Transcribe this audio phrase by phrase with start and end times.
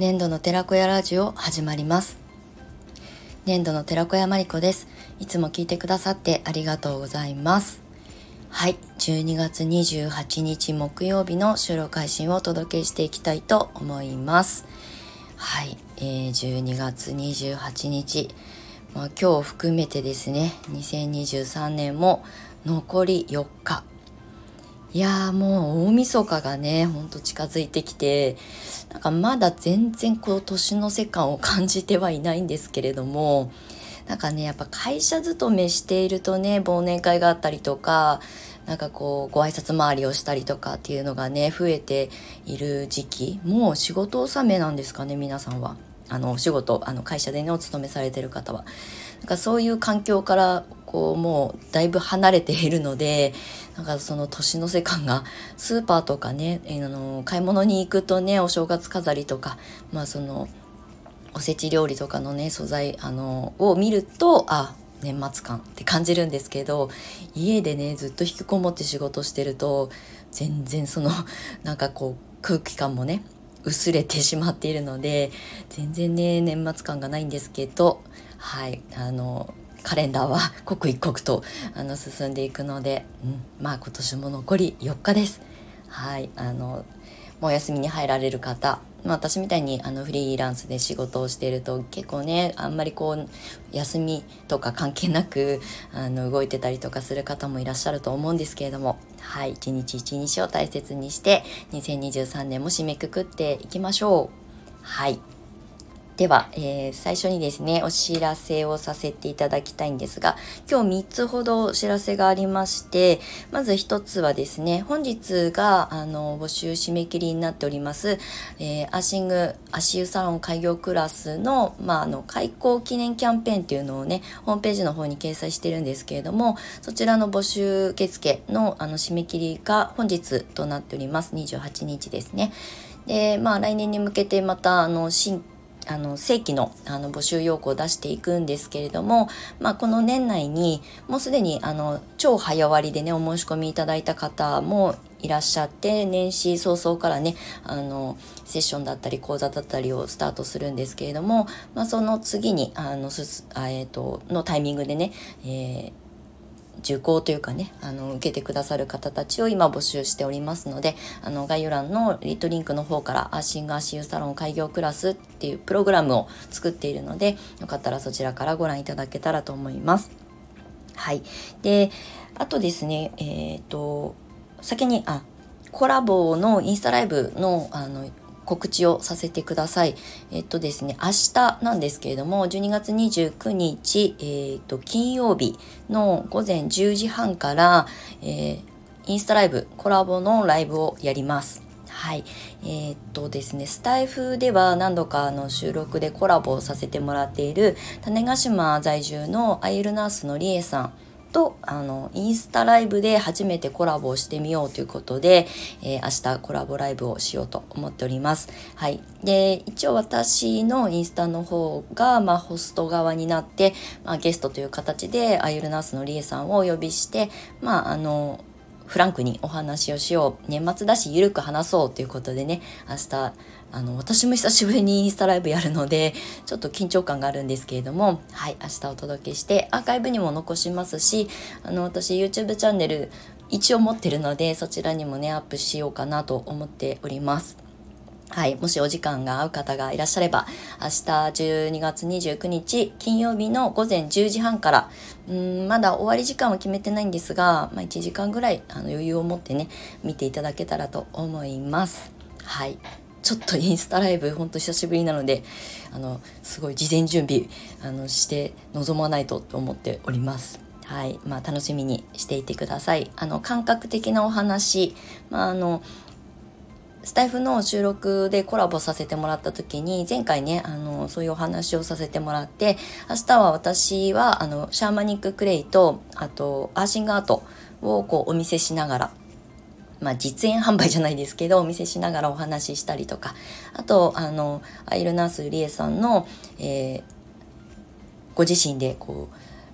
[0.00, 2.16] 年度の寺子屋ラジオ始まります。
[3.44, 4.88] 年度の寺子屋まりこです。
[5.18, 7.82] いつも聞いてくださってありがとうございます。
[8.48, 8.78] はい。
[8.98, 14.64] 12月28日木曜日の収録配信をお届けしていきたいと思います。
[15.36, 18.30] はい、えー、12月28日。
[18.94, 20.54] まあ、今日含めてですね。
[20.70, 22.24] 2023年も
[22.64, 23.89] 残り4日。
[24.92, 28.36] いやーもう大晦日がねほんと近づいてきて
[28.92, 33.52] なんかまだ全然こう年の瀬感を感じてはいないんですけれども
[34.08, 38.20] なんかねやっぱ会社勤めしているとね忘年会があったりとか
[38.66, 42.10] なんかこうご挨拶回りをしたりとかっていうのがね増えて
[42.44, 45.76] いる時期もう仕事納めなんですかね皆さんは。
[46.12, 48.64] あのお仕事あの会社でねお勤めされてる方は
[49.20, 53.32] なんかそういう環境からこうもうだいぶ離れているので
[53.76, 55.24] なんかその年の瀬感が
[55.56, 59.56] スーパーとかねあの買い物に行くとねお正月飾りとか
[59.92, 60.48] まあその
[61.32, 66.90] おせち料理とかのね素材あのを見るとあ年末感って感じるんですけど
[67.34, 69.90] 家でねずっと引きこもって仕事してると
[70.30, 71.10] 全然その
[71.62, 73.22] なんかこう空気感もね
[73.64, 75.30] 薄れてしまっているので
[75.68, 78.00] 全然ね年末感がないんですけど
[78.40, 81.42] はいあのカレンダーは刻一刻と
[81.74, 85.40] あの進んでいくので、うん、まあ今年も残り4日です。
[85.88, 86.84] はいあの
[87.40, 93.28] もう休みに入られる方ま、私みたいにあのフリーランスで仕事をしていると結構ねあんまりこう
[93.72, 95.60] 休みとか関係なく
[95.92, 104.40] あの動いてたりとかする方もいらっしゃると思うんですけれどもはい一日一日を大切にして2023年も締めくくっていきましょう。
[104.82, 105.18] はい
[106.20, 110.36] では、えー、最初にですね、お知らせをさせていただきたいんですが、
[110.70, 118.18] 今日3つほどお知らせがありまして、まず1つはですね、本日が、あの、募集締め切りになっております、
[118.58, 131.34] えー、アーシング足湯サロン開業クラスの、まあ、あの、開校記念キャンペーンっていうのをね、ホームページの方に掲載してるんですけれども、そちらの募集受付の、あの、締め切りが本日となっております。
[131.34, 132.52] 28日ですね。
[133.06, 135.42] で、まあ、来年に向けてまた、あの、新
[135.90, 139.28] あの正規のあの募集要項を出していくんですけれども、
[139.58, 147.34] まあ、この年内にもうすでにあの超早割でねお申し込みいただいた方もいらっしゃって年始早々からね
[147.64, 155.12] あのセッションだったり講座だったりをスタートするんですけれども、まあ、その次にあのす、えーとのタイミングでね、
[155.44, 155.99] えー
[156.80, 170.10] 受講というかねあの受けてくださる方たちを今募集しておりますのであの概要欄のリットリンクの方からアーシングアシユーサロン開業クラスっていうプログラムを作っているのでよかったらそちらからご覧いただけたらと思います。
[171.00, 171.22] はい。
[171.62, 171.90] で、
[172.34, 174.14] あとですね、えっ、ー、と、
[174.60, 175.22] 先に、あ、
[175.72, 178.06] コラボのインスタライブのあの
[178.50, 179.94] 告知をさせてください。
[180.32, 185.56] えっとですね、明日なんですけれども、12月29日、えー、っと、金曜日
[185.88, 187.86] の午前10時半から、
[188.22, 188.60] えー、
[189.06, 191.62] インスタライブ、コラボのライブをやります。
[191.88, 192.24] はい。
[192.64, 200.92] えー、っとですね、スタイフでは何度かの収録でコラボをさせてもらっている種子島在住のアイルナースのりえさん
[201.32, 205.46] とあのインスタライブで初めてコラボをしてみようということで、
[205.82, 208.48] えー、明日コラボライブをしようと思っております。
[208.74, 209.00] はい。
[209.24, 213.74] で、一応私のインスタの方が、まあ、ホスト側になって、
[214.04, 217.30] まあ、ゲストという形でアイルナースのりえさんをお呼びして、
[217.60, 218.44] まあ、あの、
[218.90, 220.50] フランクにお話をしよう。
[220.50, 223.32] 年末だし、ゆるく話そうということでね、明日、
[223.70, 226.12] あの、私も久しぶりにインスタライブやるので、
[226.44, 231.28] ちょっと緊張感があるんですけれども、はい、明日お届けして、アーカイブにも残しますし、
[231.62, 233.12] あの、私 YouTube チャンネル
[233.48, 237.69] 一応持ってるので、そちらにもね、アップしようかなと思っております。
[238.30, 238.54] はい。
[238.54, 240.46] もしお時間が合う方がいらっしゃれば、
[240.80, 240.90] 明日
[241.68, 244.90] 12月29日金曜日の午前10時半から、
[245.28, 249.68] うんまだ終わり時間は決めてないんですが、まあ、1時間ぐらいあの余裕を持ってね、
[250.04, 252.12] 見ていただけたらと思います。
[252.44, 252.78] はい。
[253.22, 255.42] ちょっとインスタライブほんと久しぶりなので、
[255.92, 257.46] あの、すごい事前準備
[257.82, 260.60] あのして臨まないとと思っております。
[260.84, 261.20] はい。
[261.24, 263.10] まあ、楽しみにしていてください。
[263.16, 264.94] あの、感覚的なお話、
[265.30, 265.82] まあ、あの、
[267.02, 272.76] スタイフの収録でコラボさせてもらった時に前回ねあのそういうお話をさせてもらって
[273.08, 277.42] 明日は私はあのシャーマニッククレイとあとアーシングアート
[277.80, 279.10] をこうお見せしながら
[280.00, 283.34] まあ、実演販売じゃないですけどお見せしながらお話ししたりとか
[283.74, 286.26] あとあのアイルナースリエさんの、
[286.58, 287.02] えー、
[288.34, 289.28] ご自身でこ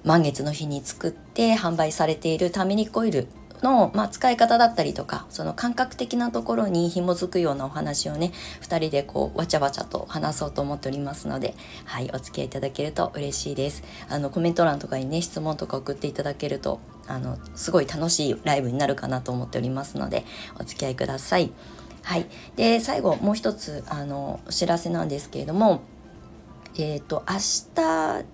[0.05, 3.29] う満月の日に作って販売されているターメリックオイル
[3.63, 8.33] の、まあ、使い方だったりとかその感覚的なところに紐づくようなお話をね
[8.63, 11.55] 2人でこうわちゃわちゃと話そうと思っておりますので
[11.85, 13.83] はいお付き合いいただけると嬉しいです。
[14.09, 20.25] あのコメント欄とかにね質問とか送っていただけるとあのすごい楽しいライブになるかなと思っておりますので
[20.59, 21.51] お付き合いください。
[22.03, 25.83] はい、で最後もう一つあのお知らせなんですけれども
[26.79, 27.37] えっ、ー、と明
[27.75, 28.25] 日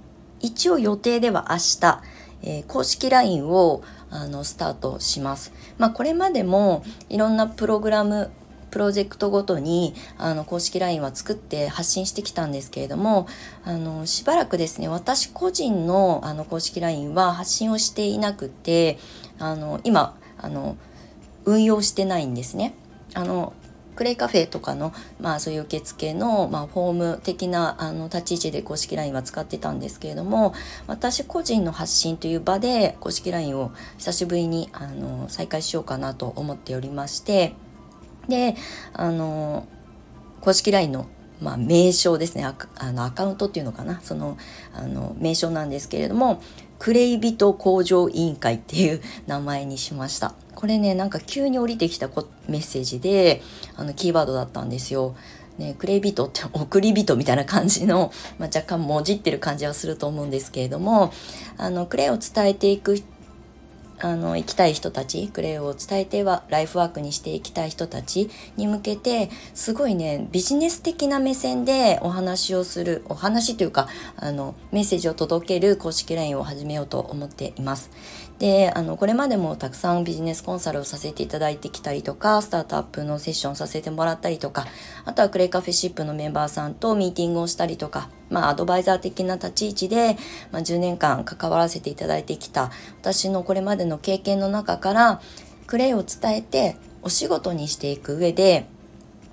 [0.41, 2.03] 一応予定では明日、
[2.43, 5.53] えー、公式 LINE をあのスタートします。
[5.79, 8.31] まあ、これまでもいろんなプログラム
[8.71, 13.27] プロジェクトごとにあの公式 LINE は作って発信してきたんですけれども
[13.65, 18.99] あのしばらくですね私個人のあの公式 LINE は発信をしていなくて
[19.39, 20.77] あの今あの
[21.45, 22.75] 運用してないんですね。
[23.15, 23.53] あの
[23.95, 30.55] クレイカフェとかの、まあ、そういう受付の、まあ、フォーム的なあの立ち位置で公式 LINE は使ってたんですけれども
[30.87, 37.55] 私個人の発信という場で公式 LINE を久しぶりにあの再開しようかなと思っておりまして
[38.29, 38.57] で
[38.93, 39.67] あの
[40.41, 41.07] 公式 LINE の
[41.43, 42.45] まあ、名称ですね。
[42.45, 44.01] あのアカウントっていうのかな。
[44.01, 44.39] その
[44.73, 46.41] あの名称なんですけれども
[46.83, 53.41] クレイ人向上委員会っていう名前にしましたこれねなんか急に降りてきたメッセージで
[53.77, 55.15] あのキーワードだったんですよ。
[55.59, 61.13] ね、クレイビトって送り人みたいな感じの、まあ、若干もじってる感じはすると思うんですけれども
[61.59, 62.97] あのクレイを伝えていく
[64.03, 77.91] あの行きたい人たちクレイを伝えてはライフワークにしていきたい人たちに向けてすごいねビジネス的な目線でお話をするお話というかあのメッセージを届ける公式 LINE を始めようと思っています。
[78.39, 84.67] であのこれまでもたくさんビジネスコンサルをさせていただいてきたりとかスタートアップのセッションさせてもらったりとか
[85.05, 90.17] あとはクレイカフェシップのメンバーさんとミーティングをしたりとかまあ、アドバイザー的な立ち位置で、
[90.51, 92.71] まあ、10年間関わらせていただいてきた。
[93.01, 95.21] 私のこれまでの経験の中から
[95.67, 98.67] クレイを伝えてお仕事にしていく上で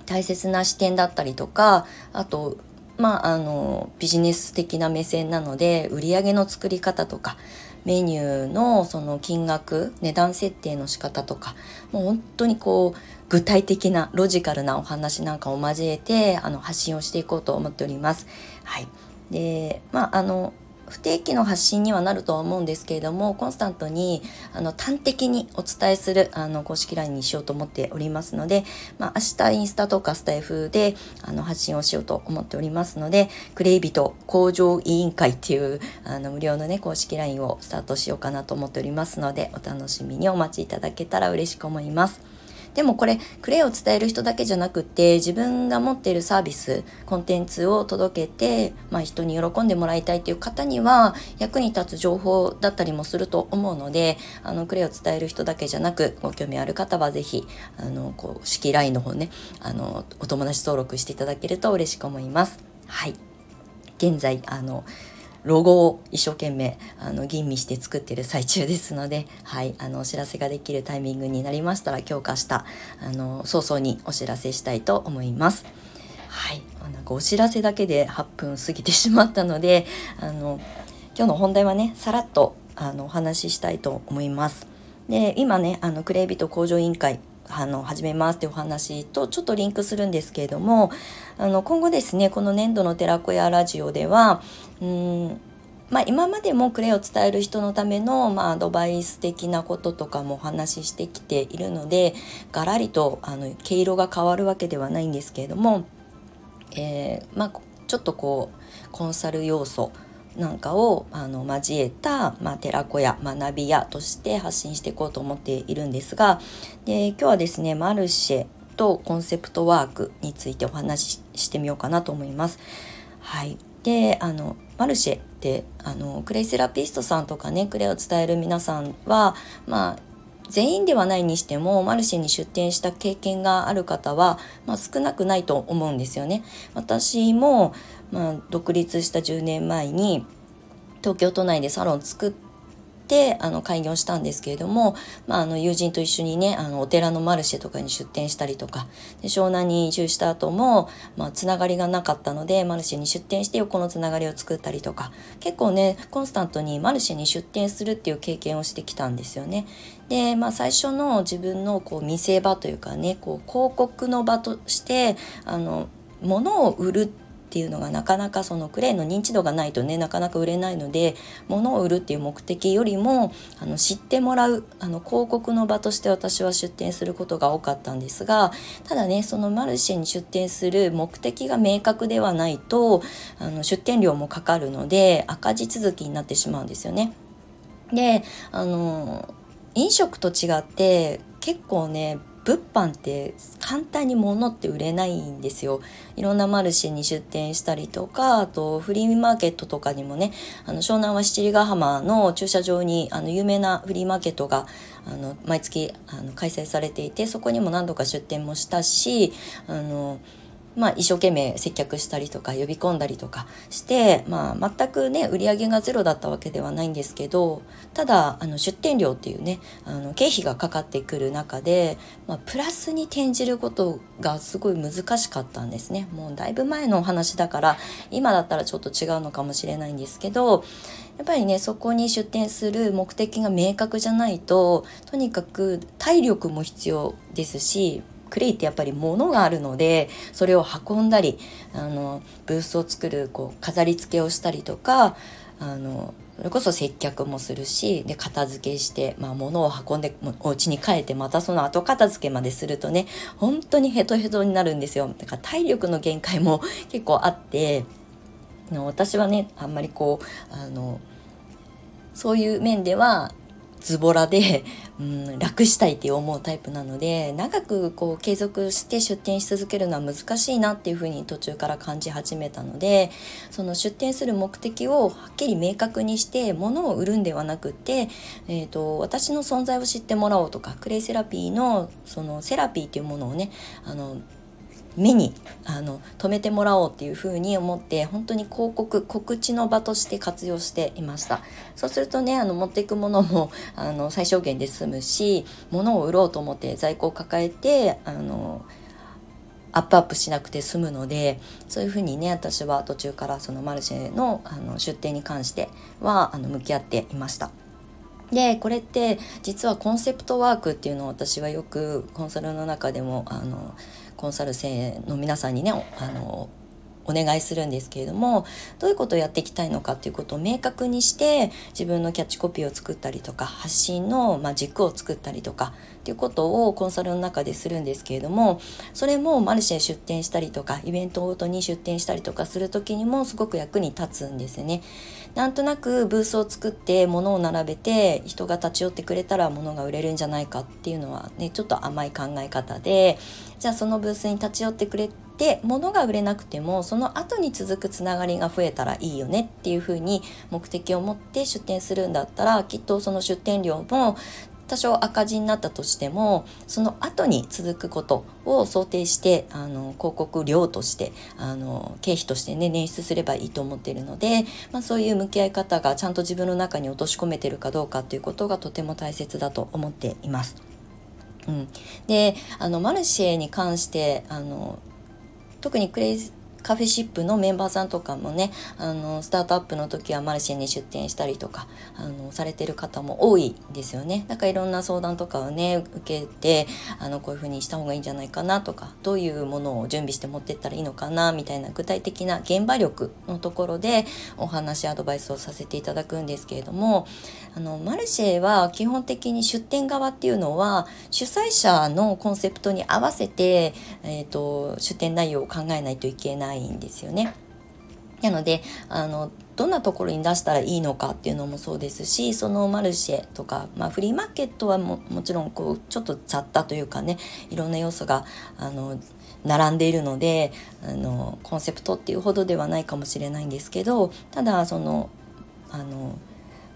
[0.05, 2.57] 大切な視点だったりとかあと
[2.97, 7.37] まあ、あのビジネス的な目線なので売り上げの作り方とか
[7.85, 11.55] メニューのその金額値段設定の仕方とか
[11.93, 12.99] もう本当にこう
[13.29, 18.27] 具体的なロジカルなお話なんかを交えてあの発信をしていこうと思っております。
[18.63, 18.87] はい、
[19.31, 20.53] でまああの
[20.89, 24.23] 不定期の発信にはなるとは思うんですけれどもコンスタントに
[24.53, 28.65] あの端的にお伝えするあの公式 LINE にしようと思っておりますので、
[28.97, 42.28] まあ、明日インスタとかスタイフであの発信をしようと思っておりますのでクレイビト工場委員会っていうあの無料のね公式 LINE をスタートしようかなと思っておりますのでお楽しみにお待ちいただけたら嬉しく思います。
[42.73, 59.29] でもこれクレイを伝える人だけじゃなくて自分が持っているサービスコンテンツを届けて、まあ、人に喜んでもらいたいという方には役に立つ情報だったりもすると思うのであのクレイを伝える人だけじゃなくご興味ある方は是非あの公式 LINE の方ね
[59.59, 62.59] あのお友達登録していただけると嬉しく思います。
[62.87, 63.13] はい
[63.99, 64.85] 現在あの
[65.43, 72.65] ロゴを一生懸命あの吟味して作ってる最中ですので、はい、あのお知らせができるタイミングになりましたら強化した
[73.01, 75.65] あの早々にお知らせしたいと思います。
[76.27, 76.61] はい、
[76.93, 79.85] なんかお知らせだけで8分過ぎてしまったので
[80.19, 80.59] あの
[81.15, 84.67] 今日の本題はねさらっとあのお話ししたいと思います。
[85.09, 87.19] で今ねあのクレイビト工場委員会
[87.51, 90.91] あの始めますっていうお話とちょっとリンクするんですけれども
[91.37, 94.43] あの今後ですねこの年度の寺子屋ラジオでは
[94.81, 95.41] うん
[95.89, 102.13] まあ、今までもクレイを伝える人のための、まあ、アドバイス的なこととかもお話ししてきているので
[102.51, 105.85] ガラリとあの毛色が変わるわけではないんですけれども、
[106.77, 107.53] えー、まあ、
[107.87, 109.91] ちょっとこうコンサル要素
[110.37, 116.39] なんかをあの交えた、まあ、寺子屋学び屋として発信していこうと思っているんですが
[116.85, 122.59] で今日はですねマルシェとコンセプトワークについてお話ししてみようかなと思います。
[123.19, 129.35] はい、であのマルシェってあのクレイセラピストさんとかねクレイを伝える皆さんは
[129.67, 129.99] まあ
[130.49, 136.43] 全員ではないにしてもマルシェに出店した経験がある方は、まあ、少なくないと思うんですよね。
[136.73, 137.73] 私も、
[138.11, 140.25] まあ、独立した10年前に
[141.01, 142.48] 東京都内でサロン作って
[143.39, 144.95] あの開業したんですけれども、
[145.27, 148.87] まあ、あの友人と一緒にねあのお寺のマルシェとかに出店したりとか
[149.21, 159.65] で湘南に移住した後も、まあ、つながりがなかったのでマルシェに出店して横のつながりを作ったりとか結構ねコンスタントにマルシェに出店するっていう経験をしてきたんですよね。
[160.09, 165.87] で、まあ、最初の自分のこう見せ場というかねこう広告の場としてあの
[166.21, 171.15] 物を売るっっていうのがなかなかそのクレーンの認知度がないとねなかなか売れないので
[171.47, 178.51] 物を売るっていう目的よりもあの知ってもらうあの広告の場として私は出店することが多かったんですが
[178.83, 183.01] ただねそのマルシェに出店する目的が明確ではないと
[183.39, 187.13] あの出店料もかかるので赤字続きになってしまうんですよね。
[187.91, 189.33] であの
[189.73, 195.81] 飲食と違って結構ね物販って簡単に物って売れないんですよ。
[196.15, 200.33] いろんなマルシェに出店したりとか、あとフリーマーケットとかにもね、
[200.65, 204.65] あの湘南は七里ヶ浜の駐車場にあの有名なフリーマーケットが
[205.05, 209.31] あの毎月あの開催されていて、そこにも何度か出店もしたし、
[209.67, 210.19] あの
[210.75, 217.61] まあ、一生懸命接客したりとか呼び込んだりとかして、まあ、全くね売り上げがゼロだったわけではないんですけど
[217.93, 221.97] ただあの出店料っていうねあの経費がかかってくる中で、
[222.27, 226.07] まあ、プラスに転じることがすごい難しかったんですね。
[226.13, 227.77] もうだいぶ前のお話だから
[228.11, 230.63] 今だったらちょっと違うのかもしれないんですけど
[231.17, 241.37] やっぱりねそこに出店する目的が明確じゃないととにかく体力も必要ですしクレイってやっぱり物があるのでそれを運んだり
[241.73, 245.15] あのブースを作るこう飾り付けをしたりとか
[245.59, 255.13] あのそれこそ接客もするしで片付けして、まあ、物を運んでお家に帰ってまたその後片付けまでするとね本当にヘトヘトになるんですよ。
[255.17, 257.83] だから体力の限界も 結構あって
[258.71, 261.01] 私はねあんまりこうあの
[262.13, 263.33] そういう面では
[263.81, 264.63] ズボラで、
[264.99, 273.11] うん、楽したいって思うタイプなので長くこう継続して出店し続けるのは難しいなっていうふうに途中から感じ始めたので
[273.51, 278.09] その出店する目的をはっきり明確にして物を売るんではなくて、
[278.47, 283.51] えーと、私の存在を知ってもらおうとかクレイセラピーのそのセラピーっていうものをね
[283.85, 284.17] あの
[284.97, 285.33] 目に
[285.65, 291.41] あの止めてもらおうっていうふうに思って本当に広告告知の場として活用していました
[291.75, 298.65] そうするとねあの持っていくものもあの最小限で済むし物を売ろうと思って在庫を抱えてあの
[299.71, 305.69] アップアップしなくて済むのでそういうふうにね私は途中からそのマルシェのあの出店に関して
[306.01, 307.51] はあの向き合っていました。
[308.31, 313.75] でこれって実はコンセプトワークっていうのを私はよくコンサルの中でもあの
[314.17, 316.49] コンサル生の皆さんにねあの
[317.09, 318.45] お願いするんですけれども
[318.77, 328.61] どういうことをやっていきたいのかっていうことを明確にして自分のキャッチコピーを作ったりとか発信の、ま軸を作ったりとかっていうことをコンサルの中でするんですけれども
[328.93, 334.81] それもマルシェ出店したりとかイベントごとに出店したりとかする時にもすごく役に立つんですね。
[335.35, 343.17] なんとなくブースを作って物を並べて人が立ち寄ってくれたら物が売れるんじゃないかっていうのはねちょっと甘い考え方で
[343.59, 350.21] じゃあそのブースに立ち寄ってくれて物が売れなくてもその後に続くつながりが増えたらいいよねっていうふうに
[350.51, 354.17] 目的を持って出店するんだったらきっとその出店料も
[354.69, 370.55] 多少赤字になったとしてもその後に続くことを想定してあの広告料としてあの経費としてね捻出すればいいと思っているので、まあ、そういう向き合い方がちゃんと自分の中に落とし込めてるかどうかということがとても大切だと思っています。
[371.47, 371.67] うん、
[372.05, 374.77] であのマルシェに関してあの
[375.61, 376.31] 特にクレイ
[376.63, 384.25] カフェシップのメンバーさんとかもねあのスタートアップの時はマルシェに出店したりとかあのされてる方も多いですよね。
[384.27, 386.67] だからいろんな相談とかをね受けて
[386.99, 394.05] あのこういうふうにした方がいいんじゃないかなとかどういうものを準備して持ってったらいいのかなみたいな具体的な現場力のところで
[394.37, 397.07] お話アドバイスをさせていただくんですけれども
[397.55, 403.73] あのマルシェは基本的に出店側っていうのは主催者のコンセプトに合わせて、
[404.03, 406.48] えーと出店内容を考えないといけない。
[406.49, 407.33] ないんですよね。
[408.21, 417.17] なのであのどんなところに出したらいいのかっていうのもそうですしそのマルシェとか、まあ、フリーマーケットはもちろんこうちょっと雑多というかね
[417.49, 418.25] いろんな要素が
[418.57, 418.99] あの
[419.45, 420.51] 並んでいるので
[420.83, 425.09] あのコンセプトっていうほどではないかもしれないんですけどただその
[425.71, 426.17] あの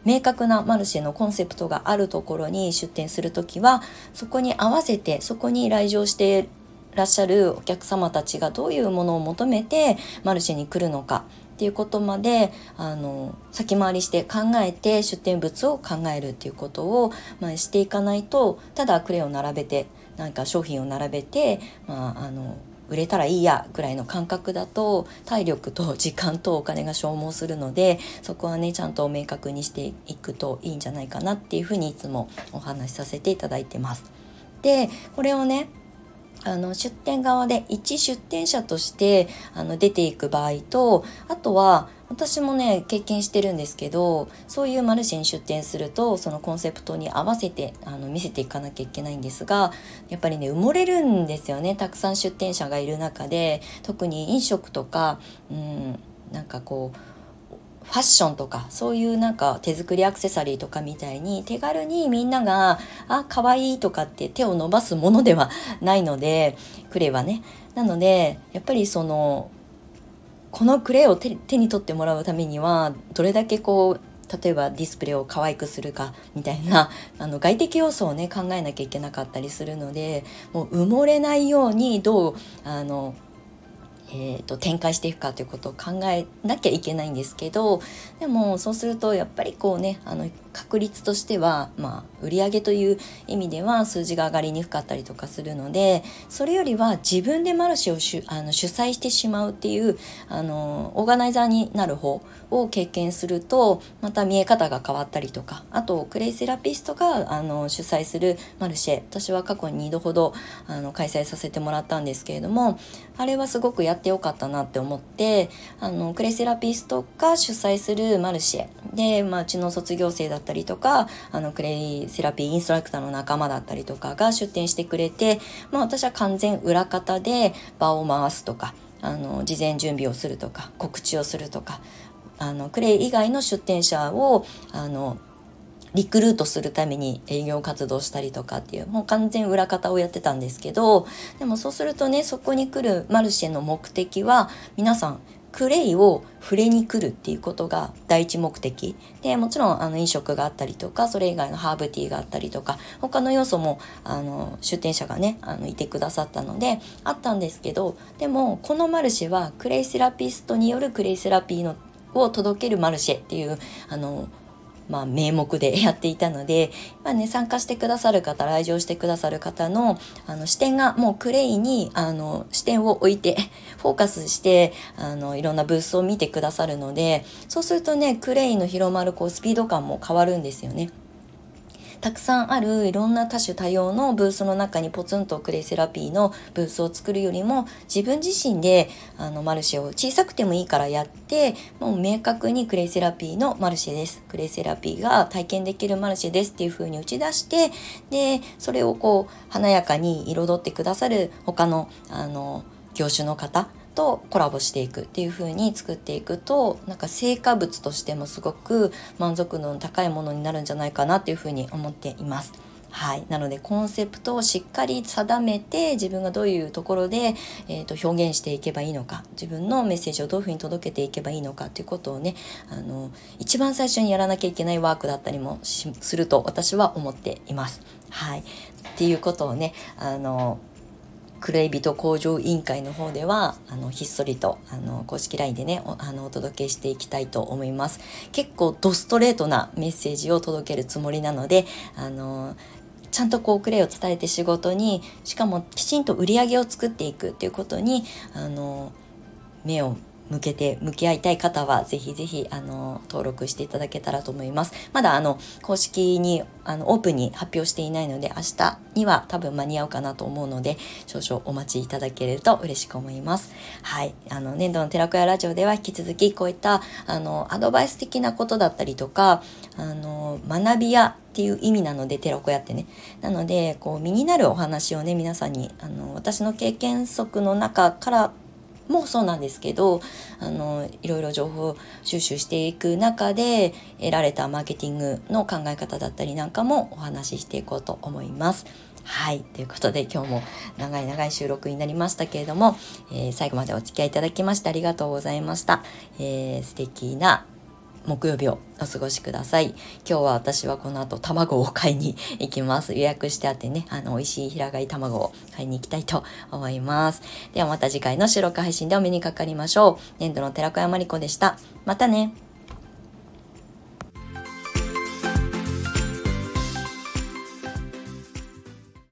[0.05, 3.81] 明確なマルシェのコンセプトがあるところに出店する時は
[4.13, 6.47] そこに合わせてそこに来場して
[6.95, 19.85] らっしゃるお客様たちがどういうものを求めてマルシェに来るのかっていうことまであの先回りして考えて出店物を考えるっていうことを、まあ、していかないとただクレを並べて
[20.17, 22.57] なんか商品を並べて、まあ、あの
[22.89, 34.03] 売れたらいいやぐらいの感覚だと体力と 時間とお金が消耗するのでそこはねちゃんと明確にしていくといいんじゃないかなっていうふうにいつもお話しさせていただいてます。
[34.61, 35.69] でこれをね
[36.43, 49.71] あの出店側で一出店者としてあの出ていく場合とあとは私もね経験してるんですけどそういうマルシェに出店するとそのコンセプトに合わせてあの見せていかなきゃいけないんですが
[50.09, 51.75] やっぱりね埋もれるんですよね。
[51.75, 55.19] たくさん出店者がいる中で特に飲食とか
[55.49, 55.99] うん
[56.31, 57.12] なんかこう
[57.83, 65.49] ファッションとかそういうなんか手作りアクセサリーとかみたいに手軽にみんながあ可愛いとかって手を伸ばすものでは
[65.81, 66.57] ないので
[66.89, 67.43] クレはね。
[67.75, 69.49] なのでやっぱりその
[70.51, 74.13] このクレイを手に取ってもらうためにはどれだけこう
[74.43, 80.23] 例えばディスプレイを可愛くするかみたいな あの外的要素をね考えなきゃいけなかったりするので
[80.53, 83.15] もう埋もれないようにどうあの
[84.09, 87.81] えーと、展開していくかということを考えなきゃいけないんですけど
[88.19, 99.97] でもそうするとやっぱりこうねあの確率としては、まあ、売上という意味では数字が上がりにくかったりとかするのでそれよりは自分でマルシェを主あの主催してしまうっていう
[100.29, 110.33] あのオーガナイザーになる方を経験するとまた見え方が変わったりとかあとクレイセラピストがあの主催するマルシェ私は過去に2度ほど
[110.67, 112.79] あの開催させてもらったんですけれども
[113.17, 125.39] あれはすごくやってよかったなって思ってあのクレイセラピストが主催するマルシェで、まあ、うちの卒業生だったりとかあのクレイセラピーインストラクターの仲間だったりとかが出展してくれて、
[125.71, 131.81] まあ、私は完全裏方で場を回すとかあの事前準備をするとか告知をするとか
[132.37, 135.17] あのクレイ以外の出店者をあの
[135.93, 141.05] リクルートするために営業活動したりとかっていうもう完全裏方をやってたんですけど
[141.37, 145.19] でもそうするとねそこに来るマルシェの目的は皆さん
[145.53, 148.95] クレイを触れに来るっていうことが第一目的。
[149.21, 161.75] でもちろんあの飲食があったりとかそれ以外のハーブティーがあったりとか他の要素もあの出店者がねあのいてくださったのであったんですけどでもこのマルシェはクレイセラピストによるクレイセラピーの
[162.13, 163.57] を届けるマルシェっていう
[163.89, 164.27] あの
[164.89, 166.71] まあ、名目でやっていたので、
[167.03, 173.37] まあね、参加してくださる方来場してくださる方のあの視点がもうクレイにあの視点を置いて
[173.77, 180.89] フォーカスしてあのいろんなブースを見てくださるのでそうするとねクレイの広まるこうスピード感も変わるんですよね。
[182.03, 194.21] たくさんあるいろんな多種多様のブースの中にポツンとクレイセラピーのブースを作るよりも自分自身であのマルシェを小さくてもいいからやってもう明確にクレイセラピーのマルシェです。
[194.27, 197.71] クレイセラピーが体験できるマルシェですっていう風に打ち出して
[198.09, 212.53] でそれをこう華やかに彩ってくださる他のあの業種の方とコラボしていくっていう風に作っていくとなんか成果物としてもすごく満足度の高いものになるんじゃないかなっていう風に思っています。
[212.93, 217.33] はい、なのでコンセプトをしっかり定めて自分がどういうところで、
[217.67, 222.35] えー、と表現していけばいいのか自分のメッセージをどういうふうに届けていけばいいのかっていうことをね
[222.69, 227.81] あの一番最初にやらなきゃいけないワークだったりもすると私は思っています。
[228.11, 228.43] はい、っ
[228.95, 230.59] ていうことをねあの
[231.43, 237.99] クレイ人工場委員会の方ではあのひっそりとあの公式 LINE でねおあのお届けしていきたいと思います。
[238.31, 241.65] 結構ドストレートなメッセージを届けるつもりなので
[241.97, 242.55] あの
[243.11, 248.93] ちゃんとこうクレイを伝えて仕事にしかもきちんと売り上げを作っていくっていうことにあの
[249.65, 249.97] 目を
[250.29, 254.73] 向けて向き合いたい方はぜひぜひあの登録していただけたらと思います。
[254.93, 263.53] まだあの公式にあのオープンに発表していないので明日には多分間に合うかなと思うので少々お待ちいただけると嬉しく思います。
[263.81, 264.13] はい。
[264.29, 269.43] あの年度の寺子屋ラジオでは引き続きこういったあのアドバイス的なことだったりとか
[269.77, 272.85] あの学び屋っていう意味なので寺子屋ってね。
[273.21, 278.31] なのでこう身になるお話をね皆さんにあの私の経験則の中から
[278.93, 280.01] もそうなんですけど
[280.39, 288.65] あのいろいろ情報収集していく中で得られたマーケティングの考え方だったりなんかもお話ししていこうと思います。
[289.03, 289.41] はい。
[289.41, 290.43] ということで今日も
[290.77, 292.77] 長い長い収録になりましたけれども、
[293.11, 295.83] えー、最後までお付き合いいただきましてありがとうございました。
[296.19, 297.45] えー、素敵な
[298.05, 299.69] 木曜日をお過ごしください。
[299.69, 302.93] 今日は私はこの後卵を買いに行きます。
[302.93, 307.21] 予約してあってね、あの、美味しい平飼い卵を買いに行きたいと思います。
[307.53, 310.15] ではまた次回の収録配信でお目にかかりましょう。
[310.19, 311.57] 年度の寺子山理子でした。
[311.85, 312.33] またね。